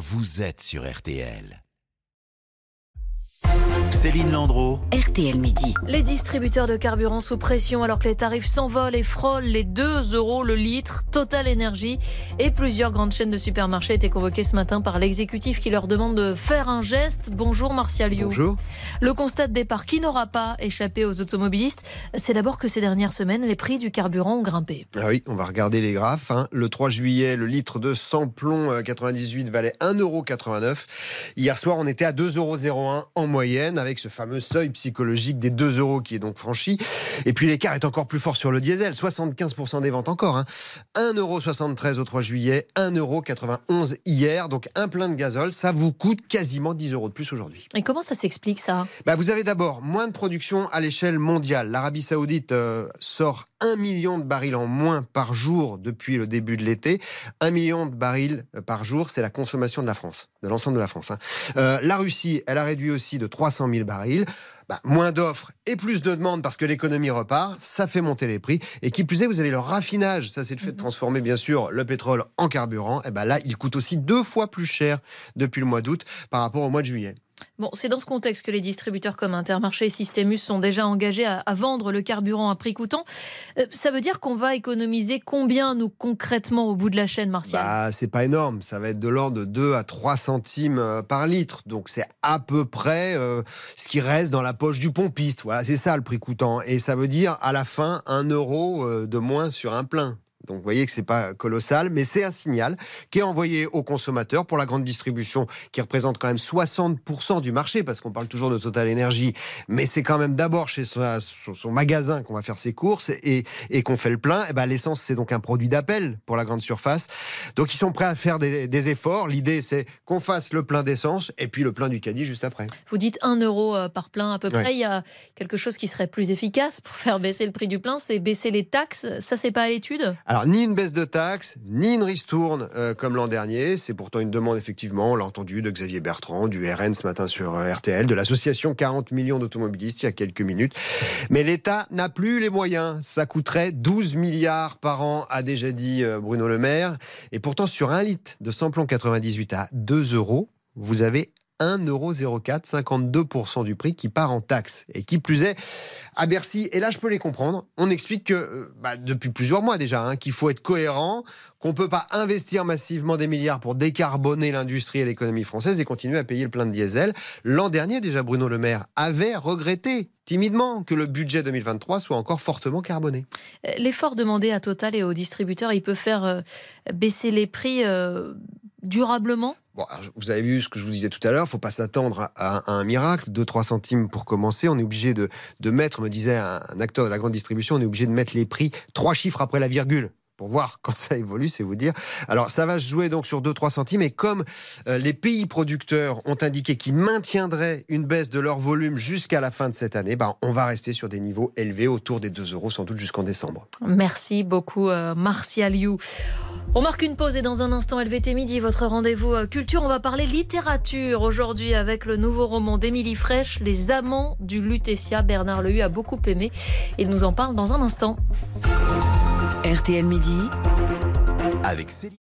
vous 0.00 0.40
êtes 0.40 0.62
sur 0.62 0.90
RTL. 0.90 1.62
Céline 4.00 4.32
Landreau. 4.32 4.80
RTL 4.94 5.36
Midi. 5.36 5.74
Les 5.86 6.02
distributeurs 6.02 6.66
de 6.66 6.78
carburant 6.78 7.20
sous 7.20 7.36
pression 7.36 7.82
alors 7.82 7.98
que 7.98 8.08
les 8.08 8.14
tarifs 8.14 8.46
s'envolent 8.46 8.96
et 8.96 9.02
frôlent 9.02 9.44
les 9.44 9.62
2 9.62 10.14
euros 10.14 10.42
le 10.42 10.54
litre. 10.54 11.04
Total 11.12 11.46
Énergie 11.46 11.98
et 12.38 12.50
plusieurs 12.50 12.92
grandes 12.92 13.12
chaînes 13.12 13.30
de 13.30 13.36
supermarchés 13.36 13.92
étaient 13.92 14.08
convoquées 14.08 14.42
ce 14.42 14.56
matin 14.56 14.80
par 14.80 14.98
l'exécutif 14.98 15.60
qui 15.60 15.68
leur 15.68 15.86
demande 15.86 16.16
de 16.16 16.34
faire 16.34 16.70
un 16.70 16.80
geste. 16.80 17.28
Bonjour 17.30 17.74
Martial 17.74 18.14
You. 18.14 18.28
Bonjour. 18.28 18.56
Le 19.02 19.12
constat 19.12 19.48
de 19.48 19.52
départ 19.52 19.84
qui 19.84 20.00
n'aura 20.00 20.26
pas 20.28 20.56
échappé 20.60 21.04
aux 21.04 21.20
automobilistes, 21.20 21.82
c'est 22.16 22.32
d'abord 22.32 22.56
que 22.56 22.68
ces 22.68 22.80
dernières 22.80 23.12
semaines, 23.12 23.42
les 23.44 23.56
prix 23.56 23.76
du 23.76 23.90
carburant 23.90 24.36
ont 24.36 24.42
grimpé. 24.42 24.86
Ah 24.96 25.08
oui, 25.08 25.22
on 25.26 25.34
va 25.34 25.44
regarder 25.44 25.82
les 25.82 25.92
graphes. 25.92 26.30
hein. 26.30 26.48
Le 26.52 26.70
3 26.70 26.88
juillet, 26.88 27.36
le 27.36 27.44
litre 27.44 27.78
de 27.78 27.92
samplon 27.92 28.70
euh, 28.72 28.80
98 28.80 29.50
valait 29.50 29.74
1,89€. 29.82 30.86
Hier 31.36 31.58
soir, 31.58 31.76
on 31.78 31.86
était 31.86 32.06
à 32.06 32.12
2,01€ 32.12 33.04
en 33.14 33.26
moyenne, 33.26 33.78
avec 33.78 33.89
ce 33.98 34.08
fameux 34.08 34.40
seuil 34.40 34.70
psychologique 34.70 35.38
des 35.38 35.50
2 35.50 35.78
euros 35.78 36.00
qui 36.00 36.14
est 36.14 36.18
donc 36.18 36.38
franchi. 36.38 36.78
Et 37.26 37.32
puis 37.32 37.46
l'écart 37.46 37.74
est 37.74 37.84
encore 37.84 38.06
plus 38.06 38.18
fort 38.20 38.36
sur 38.36 38.50
le 38.50 38.60
diesel, 38.60 38.92
75% 38.92 39.82
des 39.82 39.90
ventes 39.90 40.08
encore. 40.08 40.36
Hein. 40.36 40.44
1,73€ 40.96 41.98
au 41.98 42.04
3 42.04 42.22
juillet, 42.22 42.66
1,91€ 42.76 43.96
hier. 44.06 44.48
Donc 44.48 44.68
un 44.74 44.88
plein 44.88 45.08
de 45.08 45.14
gazole, 45.14 45.52
ça 45.52 45.72
vous 45.72 45.92
coûte 45.92 46.26
quasiment 46.28 46.74
10 46.74 46.92
euros 46.92 47.08
de 47.08 47.14
plus 47.14 47.32
aujourd'hui. 47.32 47.66
Et 47.74 47.82
comment 47.82 48.02
ça 48.02 48.14
s'explique 48.14 48.60
ça? 48.60 48.86
Bah, 49.06 49.16
vous 49.16 49.30
avez 49.30 49.44
d'abord 49.44 49.82
moins 49.82 50.06
de 50.06 50.12
production 50.12 50.68
à 50.70 50.80
l'échelle 50.80 51.18
mondiale. 51.18 51.70
L'Arabie 51.70 52.02
Saoudite 52.02 52.52
euh, 52.52 52.88
sort 53.00 53.46
1 53.60 53.76
million 53.76 54.18
de 54.18 54.24
barils 54.24 54.54
en 54.54 54.66
moins 54.66 55.02
par 55.12 55.34
jour 55.34 55.76
depuis 55.78 56.16
le 56.16 56.26
début 56.26 56.56
de 56.56 56.64
l'été. 56.64 57.00
1 57.40 57.50
million 57.50 57.86
de 57.86 57.94
barils 57.94 58.44
euh, 58.56 58.62
par 58.62 58.84
jour, 58.84 59.10
c'est 59.10 59.22
la 59.22 59.30
consommation 59.30 59.82
de 59.82 59.86
la 59.86 59.94
France, 59.94 60.28
de 60.42 60.48
l'ensemble 60.48 60.76
de 60.76 60.80
la 60.80 60.86
France. 60.88 61.10
hein. 61.10 61.18
Euh, 61.56 61.78
la 61.82 61.96
Russie, 61.96 62.42
elle 62.46 62.58
a 62.58 62.64
réduit 62.64 62.90
aussi 62.90 63.18
de 63.18 63.26
300 63.26 63.68
000 63.72 63.79
barils. 63.84 64.24
Bah, 64.68 64.78
moins 64.84 65.10
d'offres 65.10 65.50
et 65.66 65.74
plus 65.74 66.00
de 66.00 66.14
demandes 66.14 66.44
parce 66.44 66.56
que 66.56 66.64
l'économie 66.64 67.10
repart, 67.10 67.60
ça 67.60 67.88
fait 67.88 68.00
monter 68.00 68.28
les 68.28 68.38
prix. 68.38 68.60
Et 68.82 68.92
qui 68.92 69.02
plus 69.02 69.20
est, 69.22 69.26
vous 69.26 69.40
avez 69.40 69.50
le 69.50 69.58
raffinage. 69.58 70.30
Ça, 70.30 70.44
c'est 70.44 70.54
le 70.54 70.60
fait 70.60 70.70
de 70.70 70.76
transformer, 70.76 71.20
bien 71.20 71.36
sûr, 71.36 71.72
le 71.72 71.84
pétrole 71.84 72.24
en 72.36 72.46
carburant. 72.46 73.02
Et 73.02 73.10
ben 73.10 73.24
là, 73.24 73.40
il 73.44 73.56
coûte 73.56 73.74
aussi 73.74 73.96
deux 73.96 74.22
fois 74.22 74.48
plus 74.48 74.66
cher 74.66 75.00
depuis 75.34 75.60
le 75.60 75.66
mois 75.66 75.82
d'août 75.82 76.04
par 76.30 76.42
rapport 76.42 76.62
au 76.62 76.70
mois 76.70 76.82
de 76.82 76.86
juillet. 76.86 77.16
Bon, 77.60 77.68
c'est 77.74 77.90
dans 77.90 77.98
ce 77.98 78.06
contexte 78.06 78.42
que 78.42 78.50
les 78.50 78.62
distributeurs 78.62 79.18
comme 79.18 79.34
Intermarché 79.34 79.84
et 79.84 79.90
Systemus 79.90 80.38
sont 80.38 80.60
déjà 80.60 80.86
engagés 80.86 81.26
à, 81.26 81.44
vendre 81.52 81.92
le 81.92 82.00
carburant 82.00 82.48
à 82.48 82.56
prix 82.56 82.72
coûtant. 82.72 83.04
Euh, 83.58 83.66
ça 83.70 83.90
veut 83.90 84.00
dire 84.00 84.18
qu'on 84.18 84.34
va 84.34 84.54
économiser 84.54 85.20
combien, 85.20 85.74
nous, 85.74 85.90
concrètement, 85.90 86.68
au 86.68 86.74
bout 86.74 86.88
de 86.88 86.96
la 86.96 87.06
chaîne, 87.06 87.28
Martial? 87.28 87.62
Bah, 87.62 87.92
c'est 87.92 88.06
pas 88.06 88.24
énorme. 88.24 88.62
Ça 88.62 88.78
va 88.78 88.88
être 88.88 88.98
de 88.98 89.08
l'ordre 89.08 89.40
de 89.40 89.44
2 89.44 89.74
à 89.74 89.84
3 89.84 90.16
centimes 90.16 90.78
euh, 90.78 91.02
par 91.02 91.26
litre. 91.26 91.60
Donc, 91.66 91.90
c'est 91.90 92.06
à 92.22 92.38
peu 92.38 92.64
près 92.64 93.14
euh, 93.14 93.42
ce 93.76 93.88
qui 93.88 94.00
reste 94.00 94.30
dans 94.30 94.40
la 94.40 94.54
poche 94.54 94.78
du 94.78 94.90
pompiste. 94.90 95.42
Voilà, 95.42 95.62
c'est 95.62 95.76
ça 95.76 95.94
le 95.98 96.02
prix 96.02 96.18
coûtant. 96.18 96.62
Et 96.62 96.78
ça 96.78 96.94
veut 96.94 97.08
dire, 97.08 97.36
à 97.42 97.52
la 97.52 97.66
fin, 97.66 98.00
1 98.06 98.30
euro 98.30 99.04
de 99.04 99.18
moins 99.18 99.50
sur 99.50 99.74
un 99.74 99.84
plein. 99.84 100.16
Donc, 100.50 100.58
vous 100.58 100.64
voyez 100.64 100.84
que 100.84 100.90
c'est 100.90 101.04
pas 101.04 101.32
colossal, 101.32 101.90
mais 101.90 102.02
c'est 102.02 102.24
un 102.24 102.32
signal 102.32 102.76
qui 103.10 103.20
est 103.20 103.22
envoyé 103.22 103.66
aux 103.66 103.84
consommateurs 103.84 104.46
pour 104.46 104.58
la 104.58 104.66
grande 104.66 104.82
distribution, 104.82 105.46
qui 105.70 105.80
représente 105.80 106.18
quand 106.18 106.26
même 106.26 106.38
60% 106.38 107.40
du 107.40 107.52
marché, 107.52 107.84
parce 107.84 108.00
qu'on 108.00 108.10
parle 108.10 108.26
toujours 108.26 108.50
de 108.50 108.58
Total 108.58 108.88
Énergie, 108.88 109.32
mais 109.68 109.86
c'est 109.86 110.02
quand 110.02 110.18
même 110.18 110.34
d'abord 110.34 110.68
chez 110.68 110.84
son, 110.84 111.70
magasin 111.70 112.22
qu'on 112.24 112.34
va 112.34 112.42
faire 112.42 112.58
ses 112.58 112.72
courses 112.72 113.10
et, 113.10 113.44
et 113.70 113.84
qu'on 113.84 113.96
fait 113.96 114.10
le 114.10 114.18
plein. 114.18 114.44
Et 114.46 114.52
ben, 114.52 114.66
l'essence, 114.66 115.00
c'est 115.00 115.14
donc 115.14 115.30
un 115.30 115.38
produit 115.38 115.68
d'appel 115.68 116.18
pour 116.26 116.36
la 116.36 116.44
grande 116.44 116.62
surface. 116.62 117.06
Donc, 117.54 117.72
ils 117.72 117.78
sont 117.78 117.92
prêts 117.92 118.06
à 118.06 118.16
faire 118.16 118.40
des, 118.40 118.66
des 118.66 118.88
efforts. 118.88 119.28
L'idée, 119.28 119.62
c'est 119.62 119.86
qu'on 120.04 120.18
fasse 120.18 120.52
le 120.52 120.64
plein 120.64 120.82
d'essence 120.82 121.30
et 121.38 121.46
puis 121.46 121.62
le 121.62 121.72
plein 121.72 121.88
du 121.88 122.00
caddie 122.00 122.24
juste 122.24 122.42
après. 122.42 122.66
Vous 122.90 122.98
dites 122.98 123.18
1 123.22 123.36
euro 123.36 123.76
euh, 123.76 123.88
par 123.88 124.10
plein 124.10 124.32
à 124.32 124.40
peu 124.40 124.50
près. 124.50 124.64
Ouais. 124.64 124.74
Il 124.74 124.78
y 124.78 124.84
a 124.84 125.04
quelque 125.36 125.56
chose 125.56 125.76
qui 125.76 125.86
serait 125.86 126.08
plus 126.08 126.32
efficace 126.32 126.80
pour 126.80 126.96
faire 126.96 127.20
baisser 127.20 127.46
le 127.46 127.52
prix 127.52 127.68
du 127.68 127.78
plein, 127.78 127.98
c'est 127.98 128.18
baisser 128.18 128.50
les 128.50 128.64
taxes. 128.64 129.06
Ça, 129.20 129.36
c'est 129.36 129.52
pas 129.52 129.62
à 129.62 129.68
l'étude? 129.68 130.16
Alors, 130.26 130.39
ni 130.46 130.64
une 130.64 130.74
baisse 130.74 130.92
de 130.92 131.04
taxes, 131.04 131.56
ni 131.66 131.94
une 131.94 132.02
ristourne 132.02 132.68
euh, 132.76 132.94
comme 132.94 133.16
l'an 133.16 133.28
dernier. 133.28 133.76
C'est 133.76 133.94
pourtant 133.94 134.20
une 134.20 134.30
demande, 134.30 134.56
effectivement, 134.56 135.12
on 135.12 135.16
l'a 135.16 135.24
entendu, 135.24 135.62
de 135.62 135.70
Xavier 135.70 136.00
Bertrand, 136.00 136.48
du 136.48 136.70
RN 136.70 136.94
ce 136.94 137.06
matin 137.06 137.26
sur 137.26 137.54
euh, 137.56 137.72
RTL, 137.72 138.06
de 138.06 138.14
l'association 138.14 138.74
40 138.74 139.12
millions 139.12 139.38
d'automobilistes 139.38 140.02
il 140.02 140.06
y 140.06 140.08
a 140.08 140.12
quelques 140.12 140.42
minutes. 140.42 140.74
Mais 141.30 141.42
l'État 141.42 141.86
n'a 141.90 142.08
plus 142.08 142.40
les 142.40 142.50
moyens. 142.50 143.04
Ça 143.04 143.26
coûterait 143.26 143.72
12 143.72 144.16
milliards 144.16 144.78
par 144.78 145.02
an, 145.02 145.26
a 145.30 145.42
déjà 145.42 145.72
dit 145.72 146.04
euh, 146.04 146.20
Bruno 146.20 146.48
Le 146.48 146.58
Maire. 146.58 146.96
Et 147.32 147.40
pourtant, 147.40 147.66
sur 147.66 147.90
un 147.90 148.02
litre 148.02 148.32
de 148.40 148.50
samplon 148.50 148.86
98 148.86 149.52
à 149.52 149.68
2 149.72 150.14
euros, 150.14 150.48
vous 150.76 151.02
avez 151.02 151.32
1,04€, 151.60 152.64
52% 152.64 153.64
du 153.64 153.76
prix 153.76 153.94
qui 153.94 154.08
part 154.08 154.32
en 154.32 154.40
taxes. 154.40 154.86
Et 154.94 155.02
qui 155.02 155.18
plus 155.18 155.42
est, 155.42 155.56
à 156.16 156.26
Bercy, 156.26 156.68
et 156.72 156.80
là 156.80 156.90
je 156.90 156.98
peux 156.98 157.08
les 157.08 157.18
comprendre, 157.18 157.66
on 157.76 157.90
explique 157.90 158.24
que 158.24 158.34
euh, 158.34 158.74
bah, 158.80 158.96
depuis 158.96 159.30
plusieurs 159.30 159.62
mois 159.62 159.78
déjà, 159.78 160.02
hein, 160.02 160.16
qu'il 160.16 160.32
faut 160.32 160.50
être 160.50 160.60
cohérent, 160.60 161.24
qu'on 161.58 161.68
ne 161.68 161.74
peut 161.74 161.88
pas 161.88 162.06
investir 162.10 162.64
massivement 162.64 163.16
des 163.16 163.26
milliards 163.26 163.60
pour 163.60 163.74
décarboner 163.74 164.50
l'industrie 164.50 165.00
et 165.00 165.04
l'économie 165.04 165.44
française 165.44 165.78
et 165.80 165.84
continuer 165.84 166.18
à 166.18 166.24
payer 166.24 166.44
le 166.44 166.50
plein 166.50 166.66
de 166.66 166.72
diesel. 166.72 167.12
L'an 167.44 167.68
dernier 167.68 168.00
déjà, 168.00 168.22
Bruno 168.22 168.48
Le 168.48 168.58
Maire 168.58 168.86
avait 168.96 169.36
regretté 169.36 170.10
timidement 170.24 170.82
que 170.82 170.94
le 170.94 171.06
budget 171.06 171.42
2023 171.42 172.00
soit 172.00 172.16
encore 172.16 172.40
fortement 172.40 172.82
carboné. 172.82 173.26
L'effort 173.78 174.14
demandé 174.14 174.52
à 174.52 174.60
Total 174.60 174.94
et 174.94 175.02
aux 175.02 175.12
distributeurs, 175.12 175.72
il 175.72 175.82
peut 175.82 175.94
faire 175.94 176.24
euh, 176.24 176.40
baisser 176.94 177.30
les 177.30 177.46
prix 177.46 177.84
euh, 177.84 178.34
durablement? 178.82 179.56
Vous 180.16 180.30
avez 180.30 180.42
vu 180.42 180.60
ce 180.60 180.68
que 180.68 180.78
je 180.78 180.84
vous 180.84 180.90
disais 180.90 181.08
tout 181.08 181.26
à 181.26 181.30
l'heure, 181.30 181.46
il 181.46 181.50
faut 181.50 181.58
pas 181.58 181.70
s'attendre 181.70 182.30
à, 182.36 182.70
un 182.72 182.84
miracle, 182.84 183.30
2-3 183.30 183.64
centimes 183.64 184.08
pour 184.08 184.24
commencer. 184.24 184.68
On 184.68 184.78
est 184.78 184.82
obligé 184.82 185.14
de, 185.14 185.28
de 185.60 185.70
mettre, 185.70 186.00
me 186.00 186.08
disait 186.08 186.36
un, 186.36 186.60
un 186.68 186.80
acteur 186.80 187.04
de 187.04 187.10
la 187.10 187.18
grande 187.18 187.32
distribution, 187.32 187.76
on 187.76 187.80
est 187.80 187.84
obligé 187.84 188.06
de 188.06 188.12
mettre 188.12 188.36
les 188.36 188.46
prix 188.46 188.70
trois 188.94 189.14
chiffres 189.14 189.40
après 189.40 189.60
la 189.60 189.68
virgule 189.68 190.10
pour 190.40 190.48
voir 190.48 190.78
quand 190.82 190.96
ça 190.96 191.18
évolue, 191.18 191.50
c'est 191.50 191.62
vous 191.62 191.74
dire. 191.74 191.92
Alors 192.26 192.50
ça 192.50 192.64
va 192.64 192.78
se 192.78 192.88
jouer 192.88 193.10
donc 193.10 193.26
sur 193.26 193.42
2-3 193.42 193.68
centimes 193.68 194.00
et 194.00 194.10
comme 194.10 194.42
euh, 194.88 194.96
les 194.96 195.12
pays 195.12 195.44
producteurs 195.44 196.26
ont 196.26 196.36
indiqué 196.40 196.76
qu'ils 196.76 196.94
maintiendraient 196.94 197.84
une 197.90 198.04
baisse 198.06 198.30
de 198.30 198.40
leur 198.40 198.58
volume 198.58 198.96
jusqu'à 198.96 199.42
la 199.42 199.50
fin 199.50 199.68
de 199.68 199.74
cette 199.74 199.96
année, 199.96 200.16
ben, 200.16 200.36
on 200.40 200.50
va 200.50 200.64
rester 200.64 200.94
sur 200.94 201.10
des 201.10 201.20
niveaux 201.20 201.52
élevés 201.58 201.88
autour 201.88 202.20
des 202.20 202.30
2 202.30 202.54
euros 202.54 202.70
sans 202.70 202.84
doute 202.84 202.96
jusqu'en 202.96 203.22
décembre. 203.22 203.66
Merci 203.86 204.42
beaucoup, 204.42 204.88
euh, 204.88 205.14
Martial 205.14 205.76
You. 205.76 205.98
On 206.74 206.80
marque 206.80 207.02
une 207.02 207.16
pause 207.16 207.36
et 207.36 207.42
dans 207.42 207.60
un 207.60 207.70
instant, 207.72 208.00
LVT 208.00 208.32
Midi, 208.32 208.60
votre 208.60 208.86
rendez-vous 208.86 209.34
euh, 209.34 209.46
culture. 209.46 209.82
On 209.82 209.88
va 209.88 210.00
parler 210.00 210.24
littérature 210.24 211.20
aujourd'hui 211.20 211.74
avec 211.74 212.06
le 212.06 212.16
nouveau 212.16 212.46
roman 212.46 212.78
d'Émilie 212.78 213.14
Fraîche, 213.14 213.60
Les 213.60 213.90
Amants 213.90 214.38
du 214.40 214.62
Lutetia. 214.62 215.20
Bernard 215.20 215.60
Lehu 215.60 215.82
a 215.82 215.90
beaucoup 215.90 216.20
aimé. 216.26 216.50
Il 216.96 217.08
nous 217.08 217.24
en 217.24 217.34
parle 217.34 217.54
dans 217.54 217.74
un 217.74 217.82
instant. 217.82 218.16
RTL 219.64 220.06
Midi. 220.06 220.48
Avec 221.64 221.90
Céline. 221.90 222.16